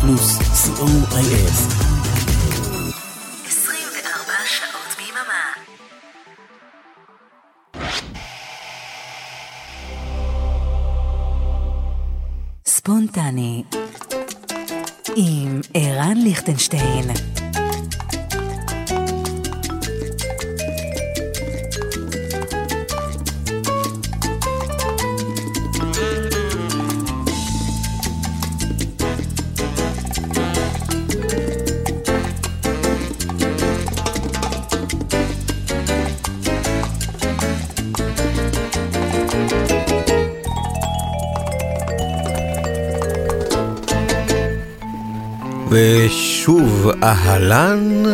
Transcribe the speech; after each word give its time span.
פלוס, 0.00 0.38
co.il. 0.38 1.50
24 3.46 4.32
שעות 4.46 4.96
ביממה. 4.96 5.52
ספונטני 12.66 13.62
עם 15.16 15.60
ערן 15.74 16.16
ליכטנשטיין 16.16 17.10
אהלן. 47.02 48.04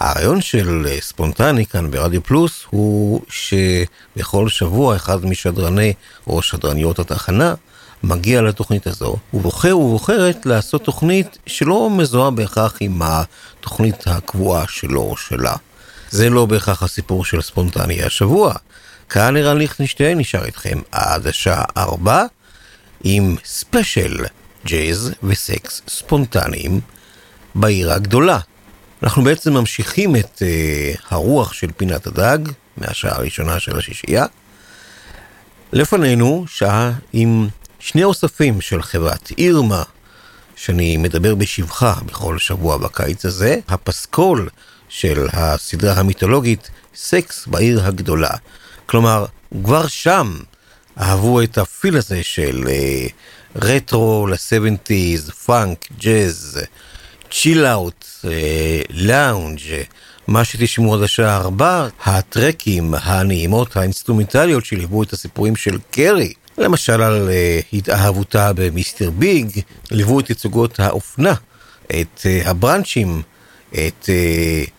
הרעיון 0.00 0.40
של 0.40 0.86
ספונטני 1.00 1.66
כאן 1.66 1.90
ברדיו 1.90 2.22
פלוס 2.22 2.64
הוא 2.70 3.20
שבכל 3.28 4.48
שבוע 4.48 4.96
אחד 4.96 5.24
משדרני 5.26 5.92
או 6.26 6.42
שדרניות 6.42 6.98
התחנה 6.98 7.54
מגיע 8.02 8.42
לתוכנית 8.42 8.86
הזו, 8.86 9.16
ובוחר 9.34 9.78
ובוחרת 9.78 10.46
לעשות 10.46 10.84
תוכנית 10.84 11.38
שלא 11.46 11.90
מזוהה 11.90 12.30
בהכרח 12.30 12.76
עם 12.80 13.00
התוכנית 13.02 14.06
הקבועה 14.06 14.64
שלו 14.68 15.00
או 15.00 15.16
שלה. 15.16 15.54
זה 16.10 16.30
לא 16.30 16.46
בהכרח 16.46 16.82
הסיפור 16.82 17.24
של 17.24 17.42
ספונטני 17.42 18.02
השבוע. 18.02 18.54
כאן 19.08 19.36
ערן 19.36 19.58
ליכטנשטיין 19.58 20.18
נשאר 20.18 20.44
איתכם 20.44 20.78
עד 20.92 21.26
השעה 21.26 21.64
4 21.76 22.24
עם 23.04 23.36
ספיישל 23.44 24.24
ג'אז 24.66 25.12
וסקס 25.22 25.82
ספונטניים 25.88 26.80
בעיר 27.54 27.92
הגדולה. 27.92 28.38
אנחנו 29.02 29.24
בעצם 29.24 29.52
ממשיכים 29.52 30.16
את 30.16 30.42
אה, 30.42 31.00
הרוח 31.10 31.52
של 31.52 31.72
פינת 31.76 32.06
הדג 32.06 32.38
מהשעה 32.76 33.16
הראשונה 33.16 33.60
של 33.60 33.78
השישייה. 33.78 34.26
לפנינו 35.72 36.44
שעה 36.48 36.92
עם 37.12 37.48
שני 37.78 38.04
אוספים 38.04 38.60
של 38.60 38.82
חברת 38.82 39.32
אירמה, 39.38 39.82
שאני 40.56 40.96
מדבר 40.96 41.34
בשבחה 41.34 41.94
בכל 42.06 42.38
שבוע 42.38 42.76
בקיץ 42.76 43.24
הזה, 43.24 43.58
הפסקול 43.68 44.48
של 44.88 45.26
הסדרה 45.32 45.94
המיתולוגית 45.94 46.70
סקס 46.94 47.46
בעיר 47.46 47.86
הגדולה. 47.86 48.30
כלומר, 48.86 49.26
כבר 49.64 49.86
שם 49.86 50.38
אהבו 51.00 51.42
את 51.42 51.58
ה 51.58 51.66
feel 51.66 51.96
הזה 51.96 52.22
של 52.22 52.64
אה, 52.64 53.12
רטרו 53.56 54.26
ל-70's, 54.26 55.32
פאנק, 55.32 55.88
ג'אז, 56.00 56.60
chill 57.30 57.66
out, 57.66 58.06
lounge, 58.90 59.60
מה 60.26 60.44
שתשמעו 60.44 60.94
עד 60.94 61.02
השעה 61.02 61.36
ארבע, 61.36 61.88
הטרקים 62.04 62.94
הנעימות 63.02 63.76
האינסטרומנטליות 63.76 64.64
שליוו 64.64 65.02
את 65.02 65.12
הסיפורים 65.12 65.56
של 65.56 65.78
קרי, 65.90 66.32
למשל 66.58 67.02
על 67.02 67.28
אה, 67.28 67.66
התאהבותה 67.76 68.52
במיסטר 68.52 69.10
ביג, 69.10 69.60
ליוו 69.90 70.20
את 70.20 70.26
תצוגות 70.26 70.80
האופנה, 70.80 71.34
את 71.86 72.20
אה, 72.20 72.48
הבראנצ'ים, 72.48 73.22
את 73.72 74.08
אה, 74.08 74.70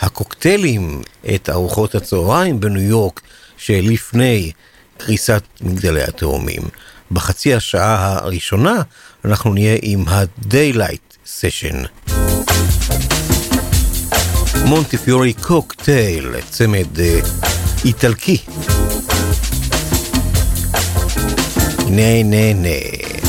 הקוקטיילים, 0.00 1.02
את 1.34 1.50
ארוחות 1.50 1.94
הצהריים 1.94 2.60
בניו 2.60 2.82
יורק 2.82 3.20
שלפני 3.56 4.52
קריסת 4.96 5.42
מגדלי 5.60 6.02
התאומים. 6.02 6.62
בחצי 7.10 7.54
השעה 7.54 8.18
הראשונה 8.22 8.82
אנחנו 9.24 9.54
נהיה 9.54 9.76
עם 9.82 10.04
ה-Daylight 10.08 11.26
Session. 11.26 11.88
מונטי 14.64 14.98
פיורי 14.98 15.32
קוקטייל, 15.32 16.40
צמד 16.50 16.96
uh, 16.96 17.26
איטלקי. 17.84 18.38
נה 21.88 22.22
נה 22.22 22.52
נה 22.54 23.19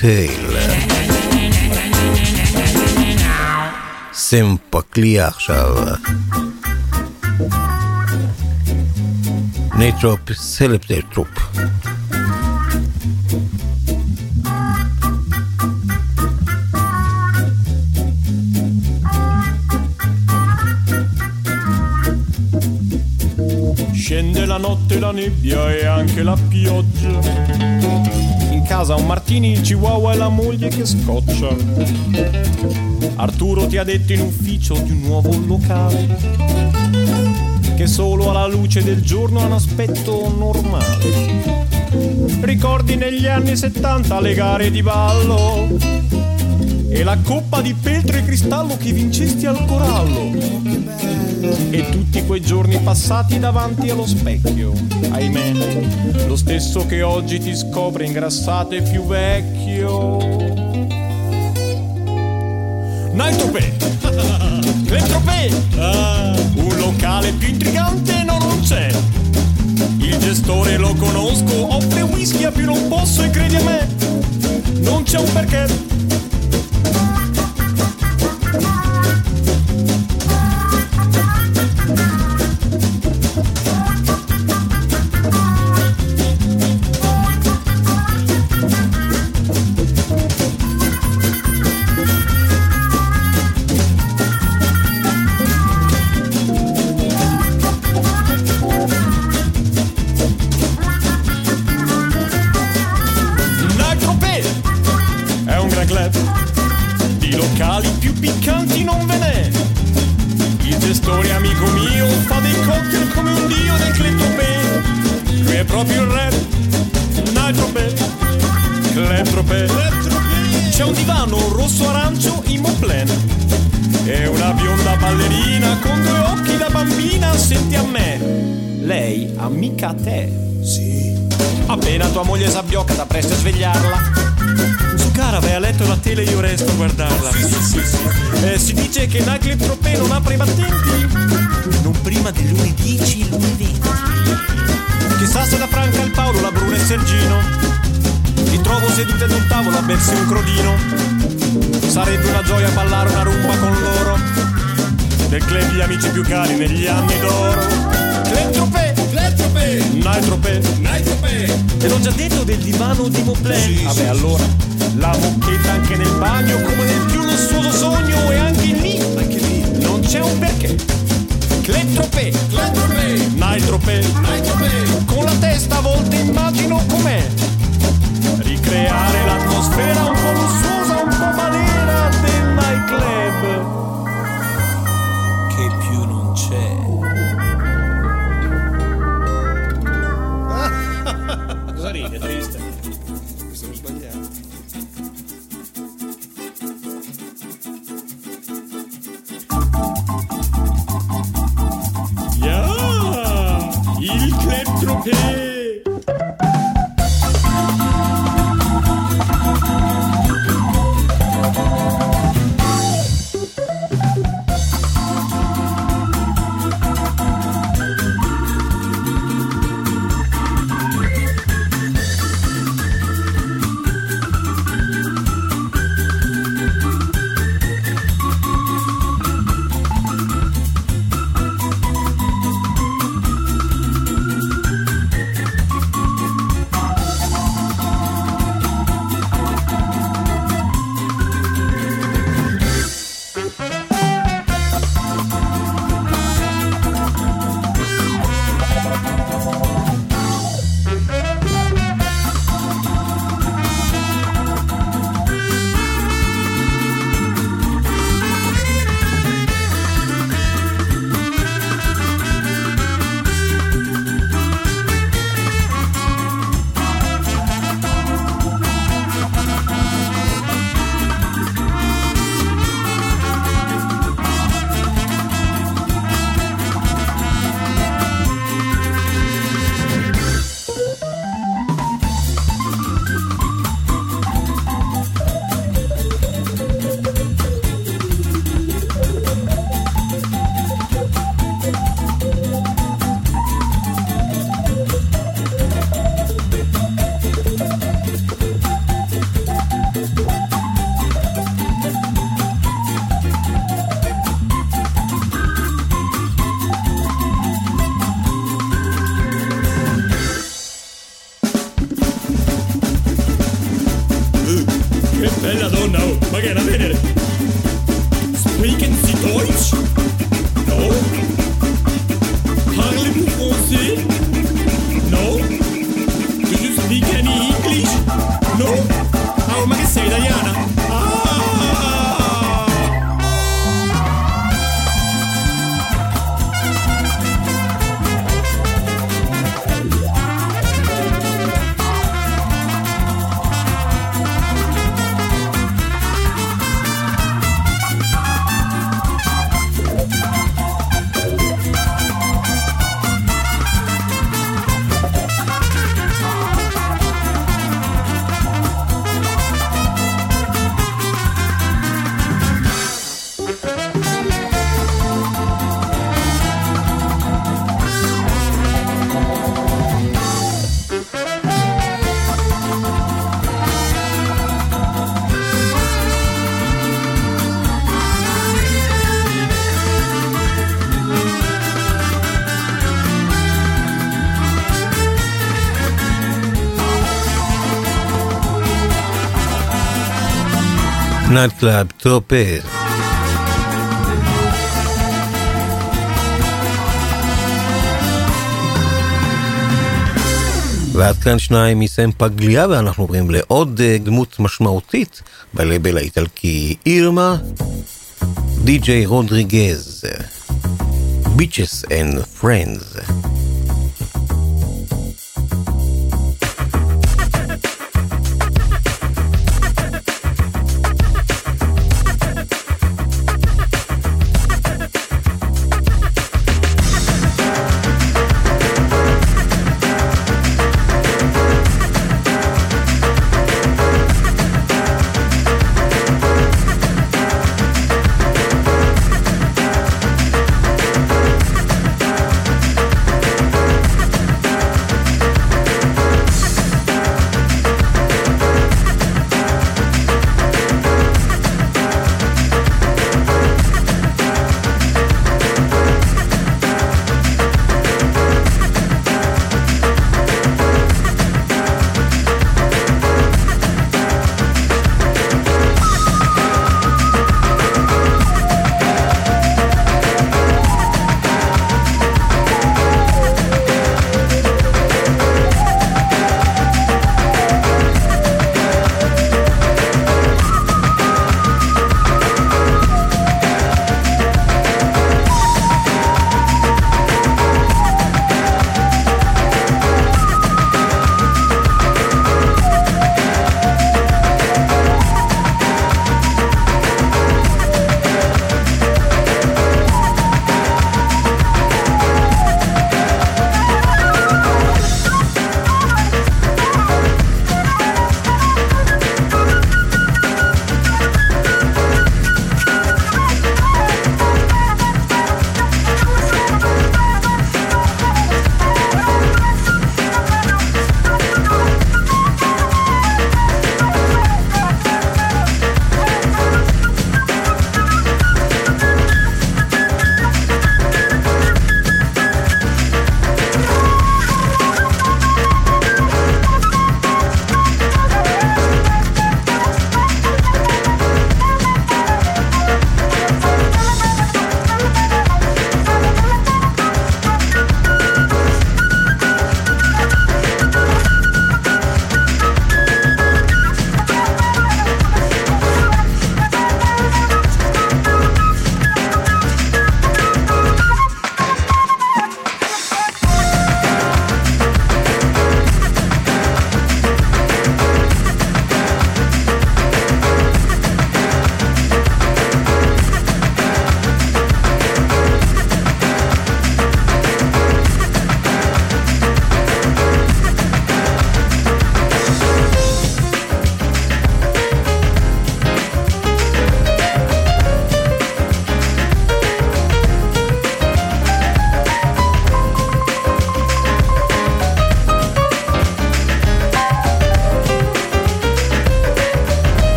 מונטיפיורי 0.00 0.26
קוקטייל. 0.26 0.56
סמפקליה 4.12 5.28
עכשיו. 5.28 5.76
נייטרופ 9.78 10.32
סלפטרופ. 10.32 11.28
Scende 24.08 24.46
la 24.46 24.58
notte, 24.58 25.00
la 25.00 25.10
nebbia 25.10 25.60
e 25.76 25.84
anche 25.84 26.22
la 26.22 26.36
pioggia. 26.48 27.39
Casa 28.81 28.95
un 28.95 29.05
martini, 29.05 29.51
il 29.51 29.61
chihuahua 29.61 30.13
e 30.13 30.17
la 30.17 30.29
moglie 30.29 30.69
che 30.69 30.87
scoccia. 30.87 31.55
Arturo 33.17 33.67
ti 33.67 33.77
ha 33.77 33.83
detto 33.83 34.11
in 34.11 34.21
ufficio 34.21 34.73
di 34.73 34.89
un 34.89 35.01
nuovo 35.01 35.39
locale 35.45 36.17
che 37.75 37.85
solo 37.85 38.31
alla 38.31 38.47
luce 38.47 38.81
del 38.83 39.03
giorno 39.03 39.39
ha 39.41 39.45
un 39.45 39.51
aspetto 39.51 40.33
normale. 40.35 41.91
Ricordi 42.41 42.95
negli 42.95 43.27
anni 43.27 43.55
70 43.55 44.19
le 44.19 44.33
gare 44.33 44.71
di 44.71 44.81
ballo 44.81 45.77
e 46.89 47.03
la 47.03 47.19
coppa 47.23 47.61
di 47.61 47.75
peltre 47.75 48.21
e 48.21 48.25
cristallo 48.25 48.77
che 48.77 48.91
vincesti 48.93 49.45
al 49.45 49.63
corallo. 49.67 50.31
E 51.69 51.87
tutti 51.91 52.25
quei 52.25 52.41
giorni 52.41 52.79
passati 52.79 53.37
davanti 53.37 53.91
allo 53.91 54.07
specchio, 54.07 54.73
ahimè, 55.11 55.53
lo 56.27 56.35
stesso 56.35 56.85
che 56.85 57.01
oggi 57.01 57.39
ti 57.39 57.55
scopre 57.55 58.05
ingrassato 58.05 58.75
e 58.75 58.81
più 58.81 59.05
vecchio. 59.05 60.17
Naitopè! 63.11 63.71
L'entropè! 64.85 65.49
Un 66.55 66.77
locale 66.77 67.31
più 67.33 67.49
intrigante 67.49 68.23
no 68.23 68.37
non 68.39 68.61
c'è! 68.61 68.89
Il 69.97 70.17
gestore 70.17 70.77
lo 70.77 70.93
conosco, 70.95 71.75
offre 71.75 72.01
whisky 72.01 72.43
a 72.43 72.51
più 72.51 72.65
non 72.65 72.87
posso 72.87 73.23
e 73.23 73.29
credi 73.29 73.55
a 73.55 73.63
me, 73.63 73.87
non 74.81 75.03
c'è 75.03 75.19
un 75.19 75.31
perché. 75.33 75.90
Night 391.41 391.53
Club 391.59 391.87
Tropez. 391.97 392.61
ועד 400.93 401.15
כאן 401.15 401.39
שניים 401.39 401.79
מסם 401.79 402.09
פגליה 402.17 402.67
ואנחנו 402.69 403.03
עוברים 403.03 403.31
לעוד 403.31 403.81
אה, 403.83 403.97
דמות 404.03 404.39
משמעותית 404.39 405.21
בלייבל 405.53 405.97
האיטלקי 405.97 406.75
אירמה, 406.85 407.37
די.ג'יי 408.63 409.05
רודריגז, 409.05 410.03
Beaches 411.35 411.85
and 411.91 412.19
Friends. 412.19 412.90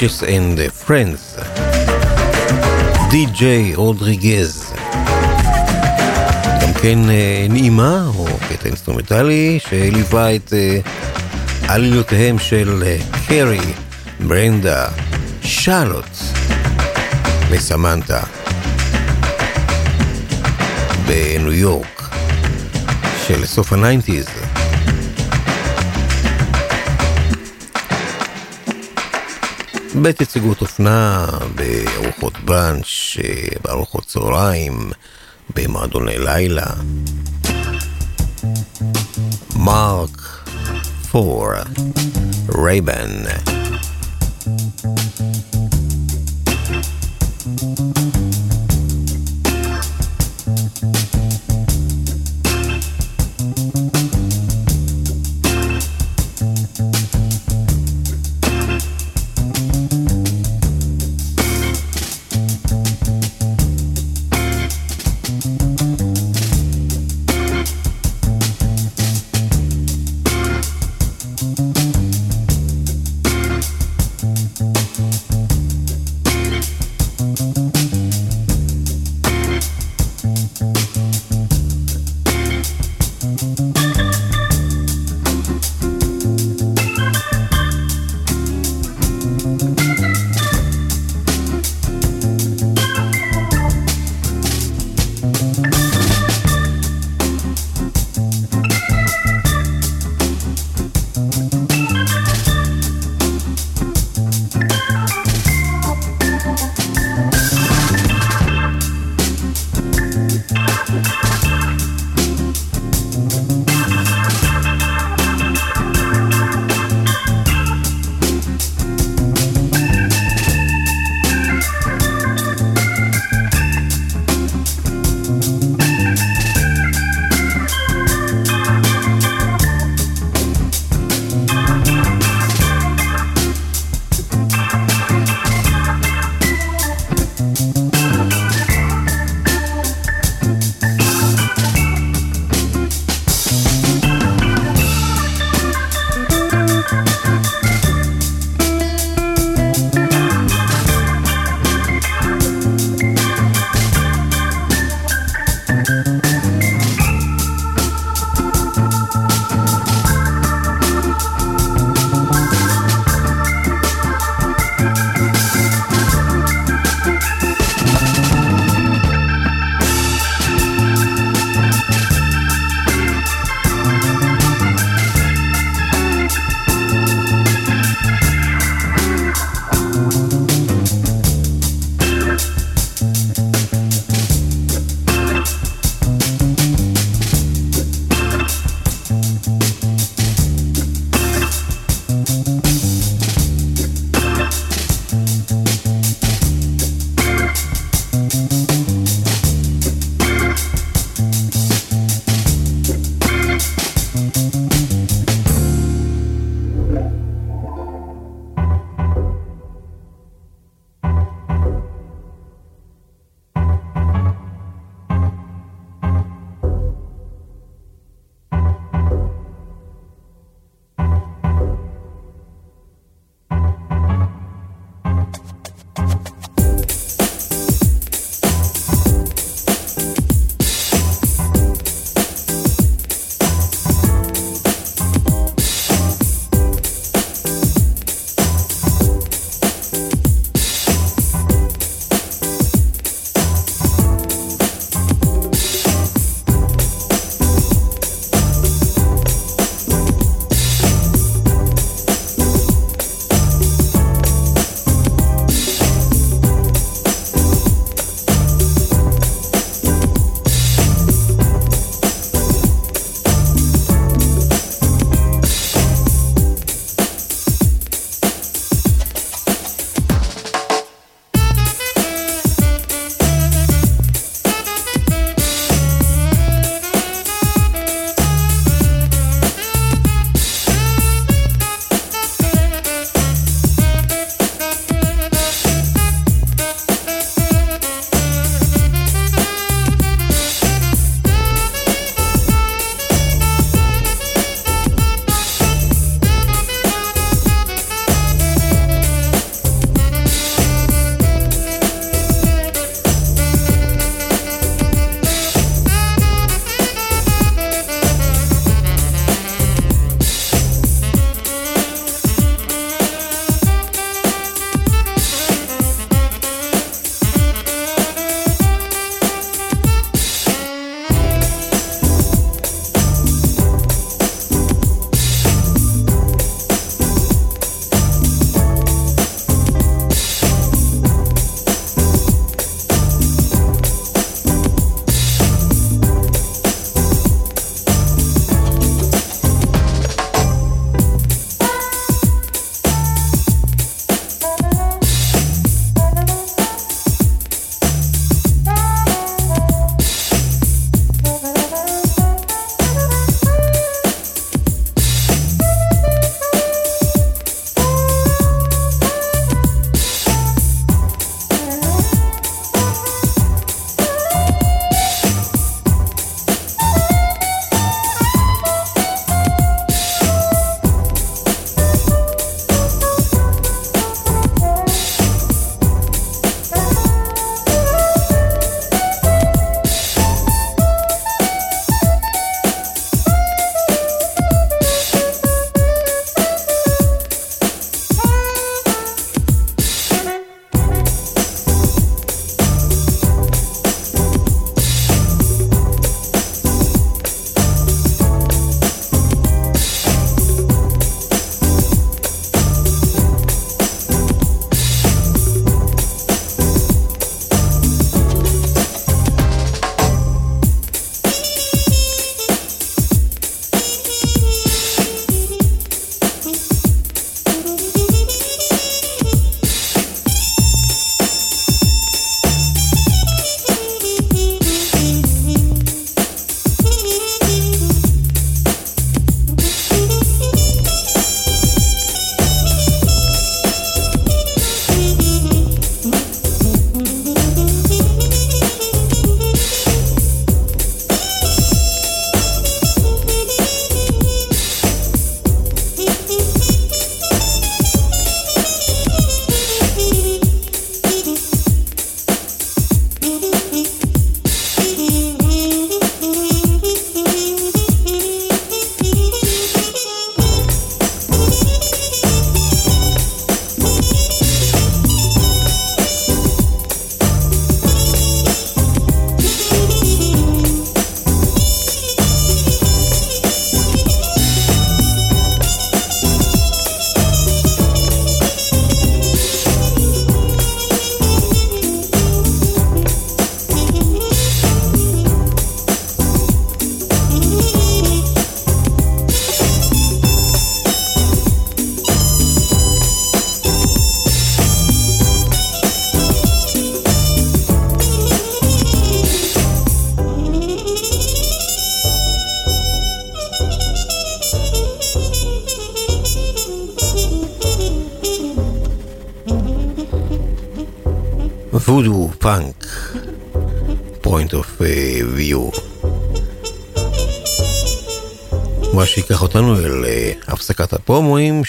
Bitches 0.00 0.22
and 0.22 0.60
Friends, 0.86 1.36
די.ג'יי 3.10 3.74
רודריגז, 3.74 4.72
גם 6.62 6.72
כן 6.82 7.10
אה, 7.10 7.46
נעימה, 7.48 8.06
או 8.16 8.26
קטע 8.48 8.66
אינסטרומנטלי, 8.66 9.58
שליווה 9.68 10.34
את 10.34 10.52
אה, 10.52 10.78
עלילותיהם 11.68 12.38
של 12.38 12.82
אה, 12.86 12.96
קרי, 13.28 13.60
ברנדה, 14.20 14.88
שרלוט 15.42 16.16
וסמנטה 17.50 18.22
בניו 21.06 21.52
יורק 21.52 22.10
של 23.26 23.46
סוף 23.46 23.72
ה 23.72 23.79
nineties. 23.79 24.45
בתצוגות 30.02 30.60
אופנה, 30.60 31.26
בארוחות 31.54 32.32
בראנץ', 32.44 33.16
בארוחות 33.64 34.04
צהריים, 34.04 34.90
במועדוני 35.56 36.18
לילה. 36.18 36.66
מרק 39.56 40.20
פור, 41.10 41.52
רייבן. 42.48 43.10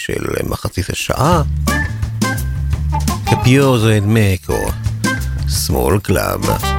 של 0.07 0.43
מחצית 0.49 0.89
השעה. 0.89 1.41
Capioso 3.25 3.89
and 3.99 4.07
Meco, 4.15 4.71
Small 5.49 5.99
Club. 6.07 6.76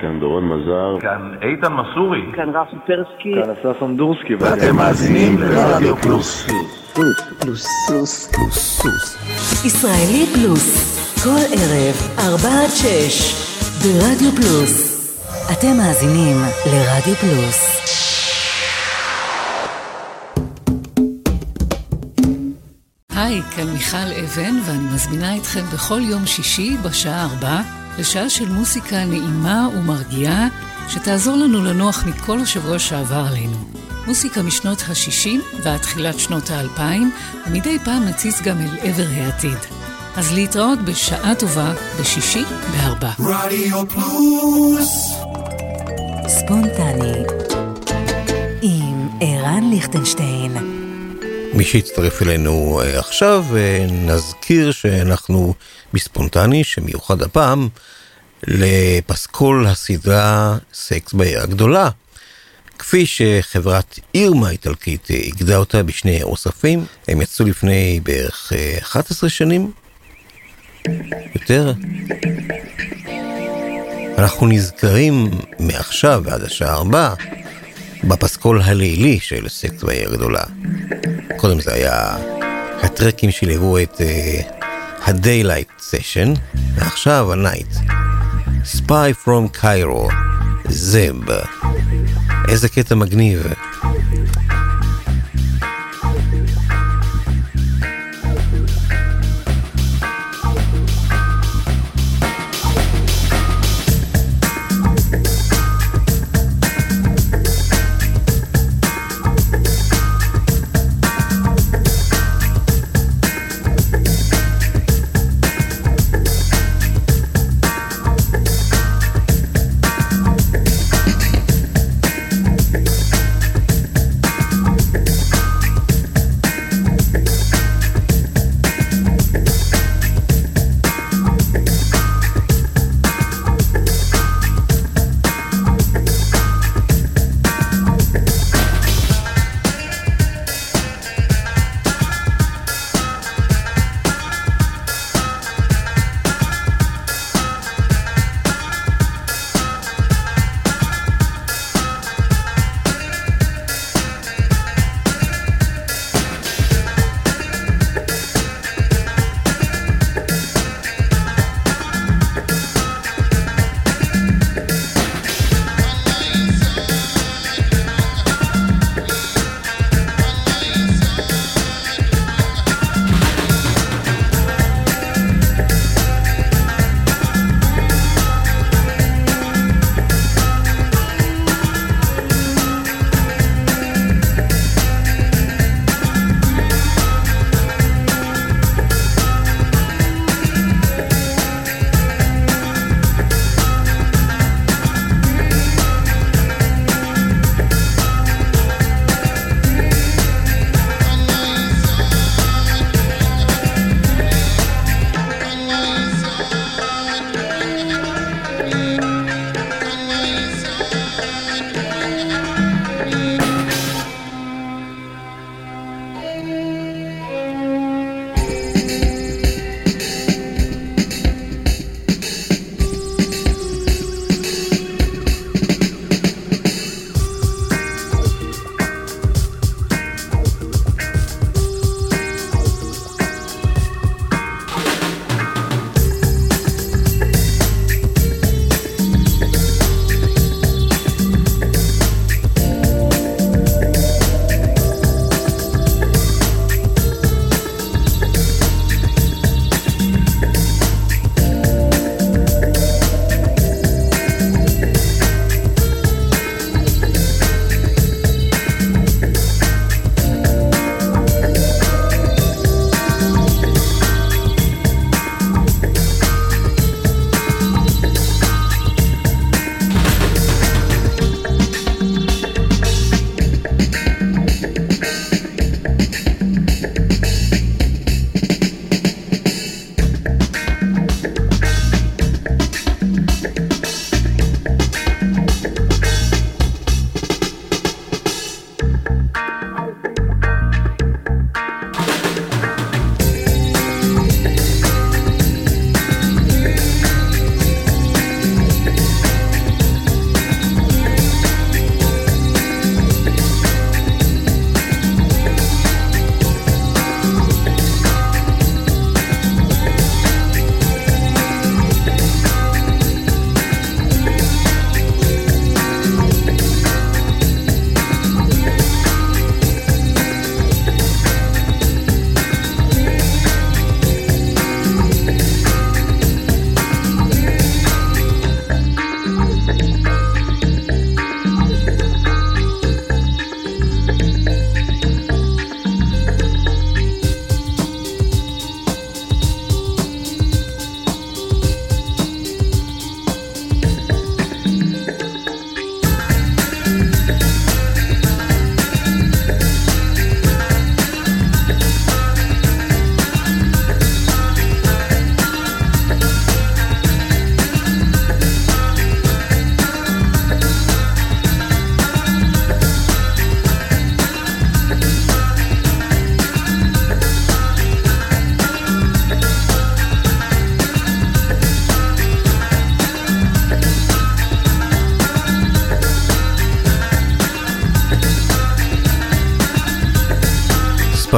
כאן 0.00 0.20
דורון 0.20 0.48
מזר. 0.48 0.96
כאן 1.00 1.34
איתן 1.42 1.72
מסורי. 1.72 2.22
כאן 2.36 2.48
רפי 2.48 2.76
פרסקי. 2.86 3.34
כאן 3.34 3.50
אסף 3.50 3.82
אמדורסקי. 3.82 4.34
ואתם 4.34 4.76
מאזינים 4.76 5.38
לרדיו 5.38 5.96
פלוס. 5.96 6.46
פלוס, 6.94 7.20
פלוס, 7.40 7.86
פלוס, 7.86 8.80
פלוס. 8.82 9.16
ישראלי 9.66 10.26
פלוס, 10.34 10.66
כל 11.24 11.42
ערב, 11.56 11.96
ארבע 12.18 12.62
עד 12.62 12.70
שש, 12.80 13.16
ברדיו 13.82 14.30
פלוס. 14.30 14.74
אתם 15.52 15.76
מאזינים 15.78 16.36
לרדיו 16.66 17.14
פלוס. 17.14 17.80
היי, 23.16 23.42
כאן 23.42 23.66
מיכל 23.72 24.10
אבן, 24.24 24.54
ואני 24.66 24.94
מזמינה 24.94 25.36
אתכם 25.36 25.64
בכל 25.74 26.00
יום 26.00 26.26
שישי 26.26 26.76
בשעה 26.84 27.24
ארבע 27.24 27.79
לשעה 28.00 28.30
של 28.30 28.48
מוסיקה 28.48 29.04
נעימה 29.04 29.68
ומרגיעה, 29.74 30.48
שתעזור 30.88 31.36
לנו 31.36 31.64
לנוח 31.64 32.04
מכל 32.06 32.40
השבוע 32.40 32.78
שעבר 32.78 33.26
עלינו. 33.28 33.56
מוסיקה 34.06 34.42
משנות 34.42 34.82
ה-60 34.88 35.60
ועד 35.62 35.80
תחילת 35.80 36.18
שנות 36.18 36.50
ה-2000, 36.50 36.80
ומדי 37.46 37.78
פעם 37.84 38.04
נציץ 38.04 38.40
גם 38.42 38.58
אל 38.60 38.78
עבר 38.82 39.06
העתיד. 39.10 39.58
אז 40.16 40.32
להתראות 40.32 40.78
בשעה 40.78 41.34
טובה, 41.34 41.72
בשישי 42.00 42.42
בארבע. 42.72 43.10
רדיו 43.18 43.88
פלוס 43.88 45.12
ספונטני 46.28 47.24
עם 48.62 49.08
ערן 49.20 49.70
ליכטנשטיין. 49.70 50.69
מי 51.54 51.64
שיצטרף 51.64 52.22
אלינו 52.22 52.80
אה, 52.82 52.98
עכשיו, 52.98 53.44
אה, 53.56 53.86
נזכיר 53.90 54.72
שאנחנו 54.72 55.54
בספונטני, 55.92 56.64
שמיוחד 56.64 57.22
הפעם, 57.22 57.68
לפסקול 58.46 59.66
הסדרה 59.66 60.56
סקס 60.74 61.12
בעיר 61.12 61.42
הגדולה. 61.42 61.90
כפי 62.78 63.06
שחברת 63.06 63.98
אירמה 64.14 64.48
האיטלקית 64.48 65.08
הגדה 65.26 65.56
אותה 65.56 65.82
בשני 65.82 66.22
אוספים, 66.22 66.84
הם 67.08 67.20
יצאו 67.20 67.46
לפני 67.46 68.00
בערך 68.02 68.52
אה, 68.56 68.78
11 68.78 69.30
שנים, 69.30 69.72
יותר. 71.34 71.72
אנחנו 74.18 74.46
נזכרים 74.46 75.30
מעכשיו 75.58 76.22
ועד 76.24 76.42
השעה 76.42 76.74
4 76.74 77.14
בפסקול 78.04 78.62
הלילי 78.62 79.20
של 79.20 79.48
סקס 79.48 79.82
בעיר 79.82 80.10
הגדולה. 80.10 80.42
קודם 81.36 81.60
זה 81.60 81.74
היה 81.74 82.16
הטרקים 82.82 83.30
שליוו 83.30 83.78
את 83.78 84.00
uh, 84.00 84.52
ה-Daylight 85.04 85.80
Session, 85.80 86.38
ועכשיו 86.74 87.32
ה-Night. 87.32 87.90
Spy 88.76 89.24
from 89.24 89.62
Cairo, 89.62 90.12
זב. 90.68 91.14
איזה 92.48 92.68
קטע 92.68 92.94
מגניב. 92.94 93.46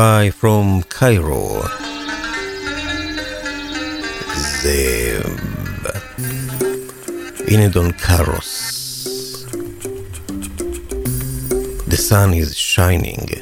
Spy 0.02 0.32
from 0.32 0.82
Cairo. 0.90 1.68
זה... 4.62 5.20
הנה 7.48 7.68
דון 7.68 7.92
קארוס. 7.92 8.74
The 11.88 11.98
sun 11.98 12.34
is 12.34 12.58
shining. 12.58 13.41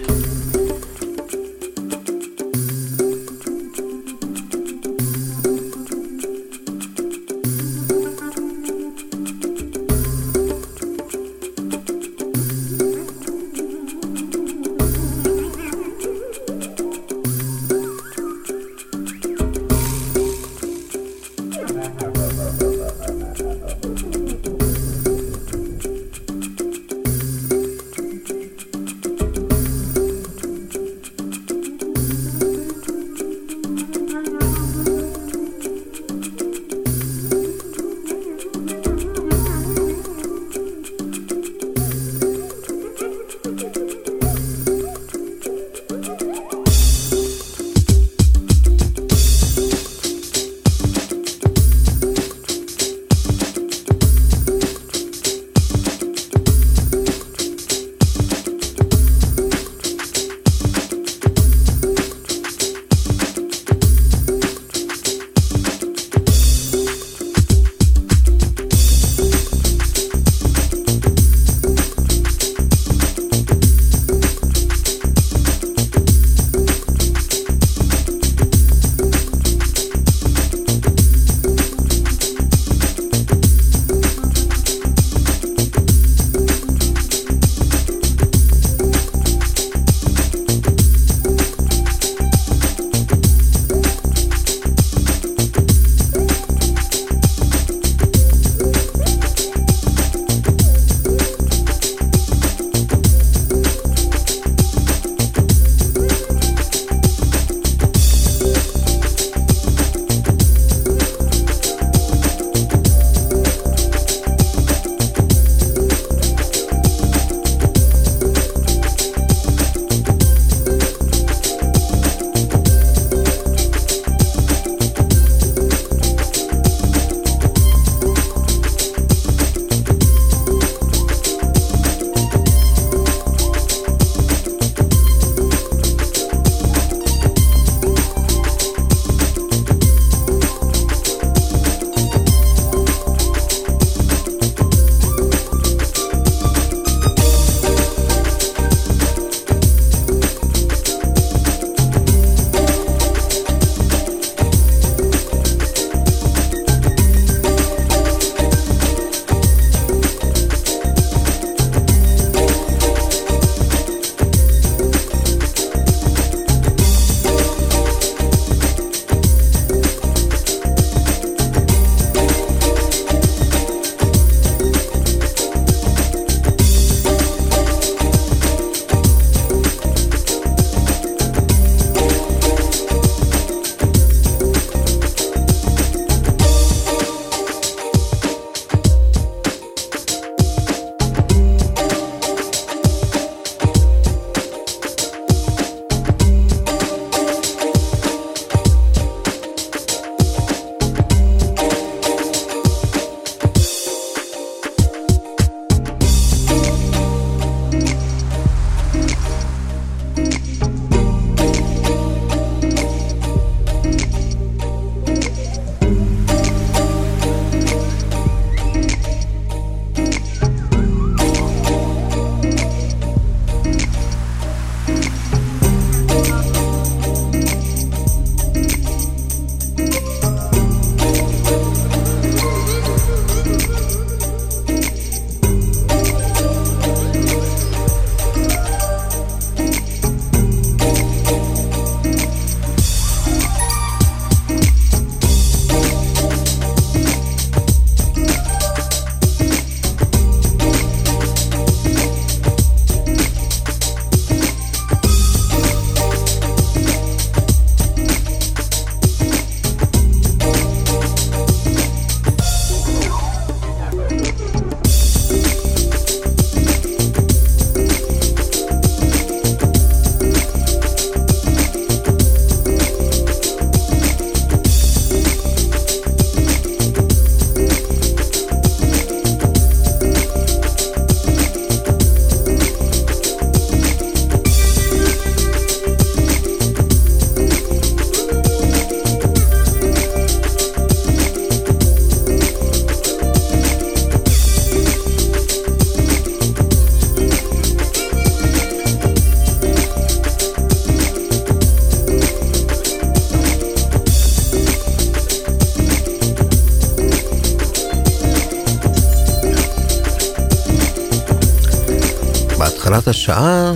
בהתחלת 313.00 313.14
השעה 313.14 313.72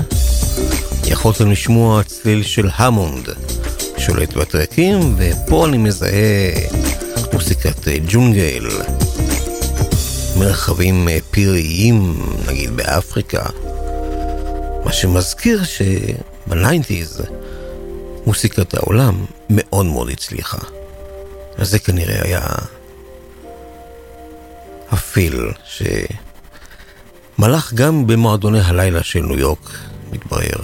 יכולתם 1.07 1.51
לשמוע 1.51 2.03
צליל 2.03 2.43
של 2.43 2.68
המונד 2.75 3.29
שולט 3.99 4.33
בטרקים, 4.33 5.16
ופה 5.18 5.66
אני 5.66 5.79
מזהה 5.79 6.51
מוסיקת 7.33 7.89
ג'ונגל, 8.09 8.68
מרחבים 10.39 11.09
פיריים, 11.31 12.27
נגיד 12.49 12.77
באפריקה, 12.77 13.47
מה 14.85 14.93
שמזכיר 14.93 15.61
שבניינטיז 15.64 17.22
מוסיקת 18.27 18.75
העולם 18.75 19.25
מאוד 19.51 19.87
מאוד 19.87 20.09
הצליחה. 20.09 20.59
אז 21.59 21.70
זה 21.70 21.79
כנראה 21.79 22.22
היה 22.22 22.43
הפיל 24.91 25.51
שמלך 27.37 27.72
גם 27.72 28.07
במועדוני 28.07 28.61
הלילה 28.61 29.03
של 29.03 29.20
ניו 29.22 29.39
יורק, 29.39 29.70
מתברר. 30.12 30.62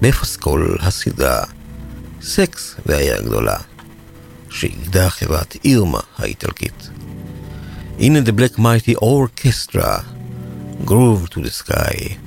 בפסקול 0.00 0.78
הסדרה 0.80 1.44
סקס 2.22 2.76
והעיר 2.86 3.14
הגדולה, 3.16 3.56
שאיגדה 4.50 5.10
חברת 5.10 5.56
אירמה 5.64 6.00
האיטלקית. 6.18 6.90
הנה 7.98 8.18
The 8.18 8.32
Black 8.40 8.58
Mighty 8.58 9.02
Orchestra, 9.02 10.00
Groove 10.84 11.30
to 11.30 11.38
the 11.38 11.64
Sky. 11.64 12.25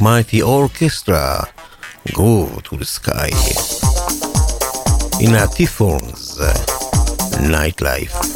Mighty 0.00 0.40
Orchestra, 0.40 1.46
Go 2.14 2.48
to 2.64 2.76
the 2.76 2.86
Sky. 2.86 3.28
In 5.20 5.34
a 5.34 5.46
T-Forms, 5.46 6.38
Nightlife. 7.50 8.29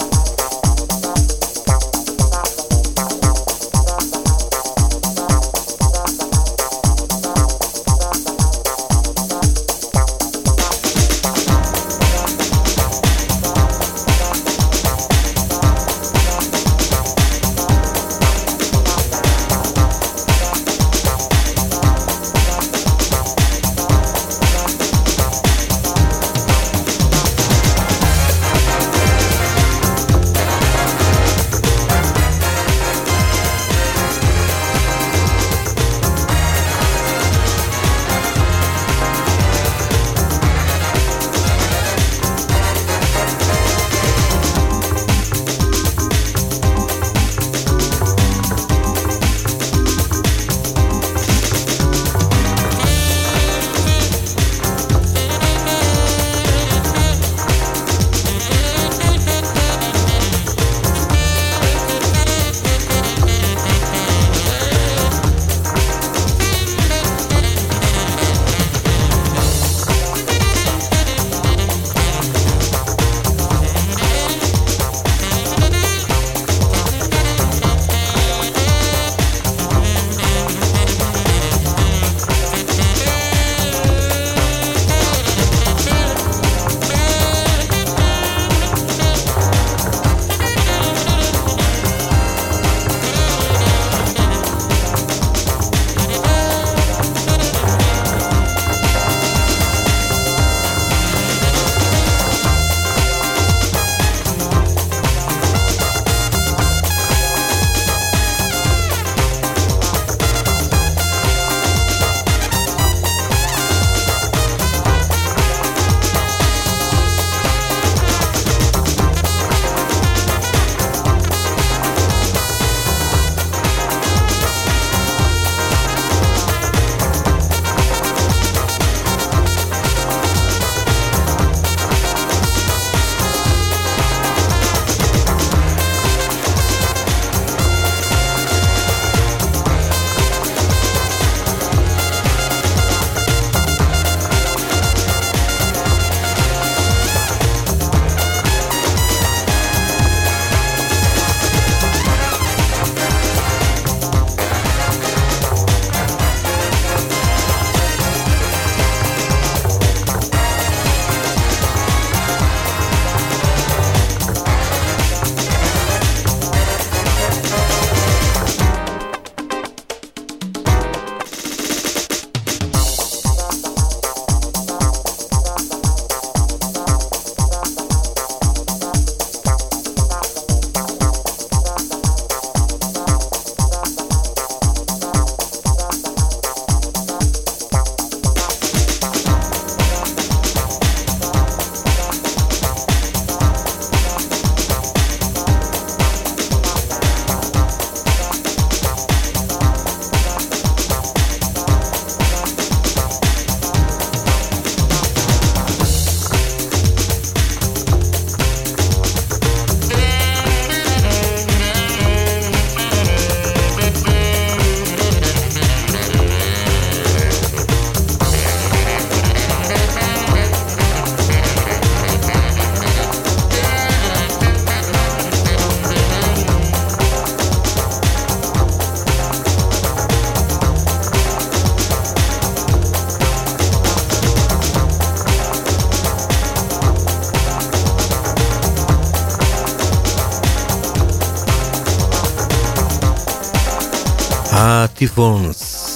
הטיפונס, 244.57 245.91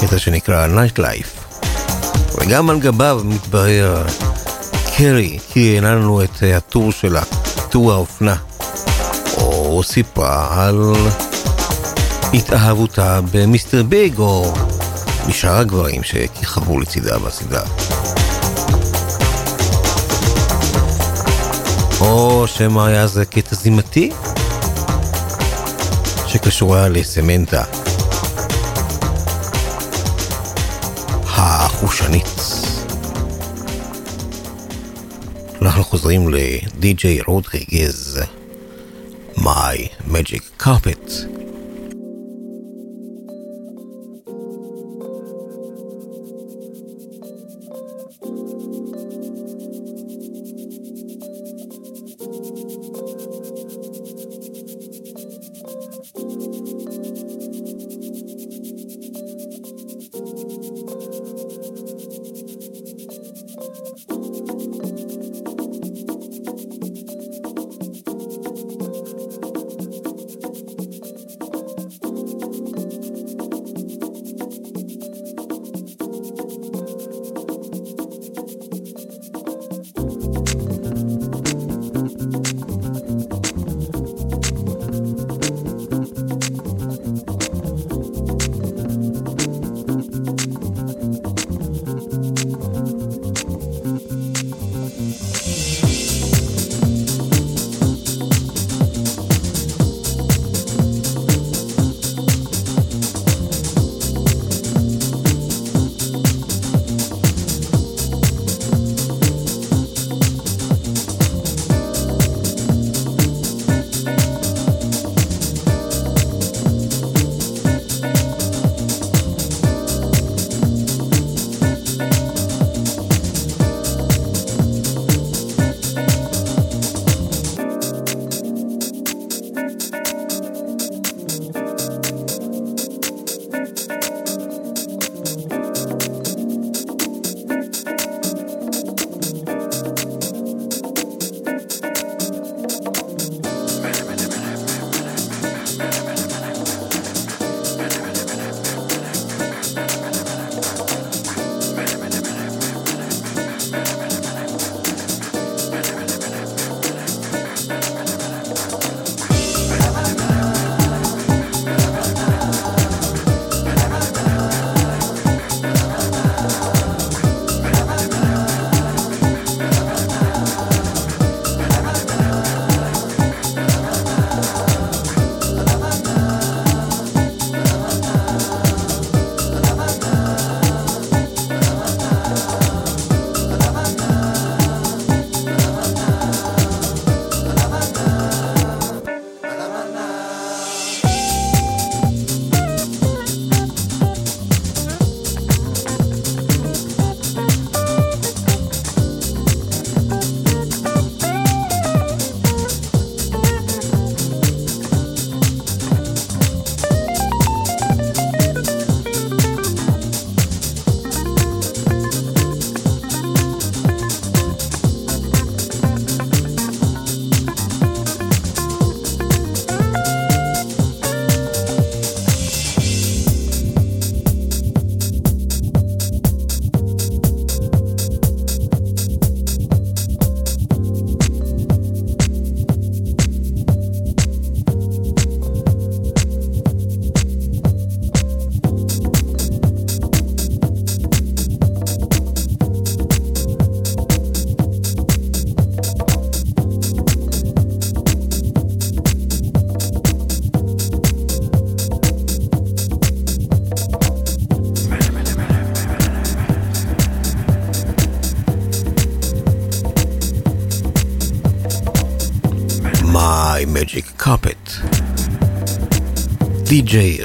קטע 0.00 0.18
שנקרא 0.18 0.66
Night 0.66 0.98
Life, 0.98 1.56
וגם 2.38 2.70
על 2.70 2.80
גביו 2.80 3.20
מתברר 3.24 4.06
קרי, 4.96 5.38
כי 5.52 5.74
הענה 5.74 5.94
לנו 5.94 6.22
את 6.22 6.42
הטור 6.56 6.92
שלה, 6.92 7.22
טור 7.70 7.92
האופנה, 7.92 8.36
או 9.36 9.82
סיפרה 9.82 10.66
על 10.66 10.92
התאהבותה 12.34 13.20
במיסטר 13.32 13.82
ביג, 13.82 14.18
או 14.18 14.54
משאר 15.28 15.56
הגברים 15.56 16.02
שכיכבו 16.02 16.80
לצידה 16.80 17.18
בסדרה. 17.18 17.66
או 22.00 22.44
שמא 22.46 22.80
היה 22.80 23.06
זה 23.06 23.24
קטע 23.24 23.56
זימתי? 23.56 24.10
שקשורה 26.36 26.88
לסמנטה 26.88 27.64
החושנית. 31.24 32.40
אנחנו 35.62 35.84
חוזרים 35.84 36.28
לדי.ג'יי 36.28 37.20
רודריגז, 37.26 38.20
My 39.36 40.08
Magic 40.10 40.62
Carpet. 40.62 41.10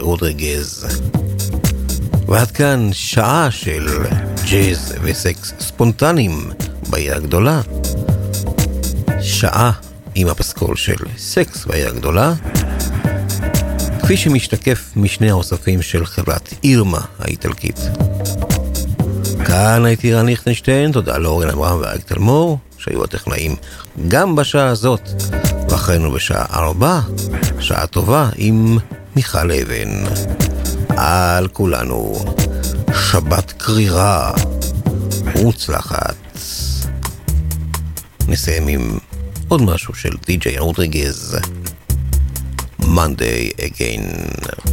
רודריגז. 0.02 0.88
ועד 2.28 2.52
כאן 2.52 2.90
שעה 2.94 3.52
של 3.52 3.88
ג'אז 4.52 4.96
וסקס 5.02 5.54
ספונטניים 5.60 6.52
בעיר 6.90 7.16
הגדולה. 7.16 7.62
שעה 9.22 9.72
עם 10.16 10.28
הפסקול 10.28 10.76
של 10.76 10.96
סקס 11.18 11.66
בעיר 11.66 11.88
הגדולה. 11.88 12.34
כפי 14.02 14.18
שמשתקף 14.18 14.92
משני 14.96 15.30
האוספים 15.30 15.82
של 15.82 16.06
חברת 16.06 16.54
אירמה 16.64 17.02
האיטלקית. 17.20 17.80
כאן 19.46 19.86
הייתי 19.86 20.14
רן 20.14 20.26
ליכטנשטיין, 20.26 20.92
תודה 20.92 21.18
לאורן 21.18 21.50
אברהם 21.50 21.80
ואריק 21.80 22.04
תלמור, 22.04 22.58
שהיו 22.78 23.04
הטכנאים 23.04 23.56
גם 24.08 24.36
בשעה 24.36 24.68
הזאת, 24.68 25.10
ואחרינו 25.70 26.12
בשעה 26.12 26.46
ארבע, 26.54 27.00
שעה 27.60 27.88
טובה 27.88 28.30
עם 28.36 28.78
מיכל 29.16 29.52
אבן. 29.52 29.90
על 30.98 31.48
כולנו, 31.48 32.26
שבת 32.94 33.52
קרירה 33.58 34.32
מוצלחת. 35.36 36.16
נסיים 38.28 38.68
עם 38.68 38.98
עוד 39.48 39.62
משהו 39.62 39.94
של 39.94 40.10
די.ג'יי 40.26 40.58
רודריגז. 40.58 41.38
Monday 42.82 43.52
again. 43.60 44.71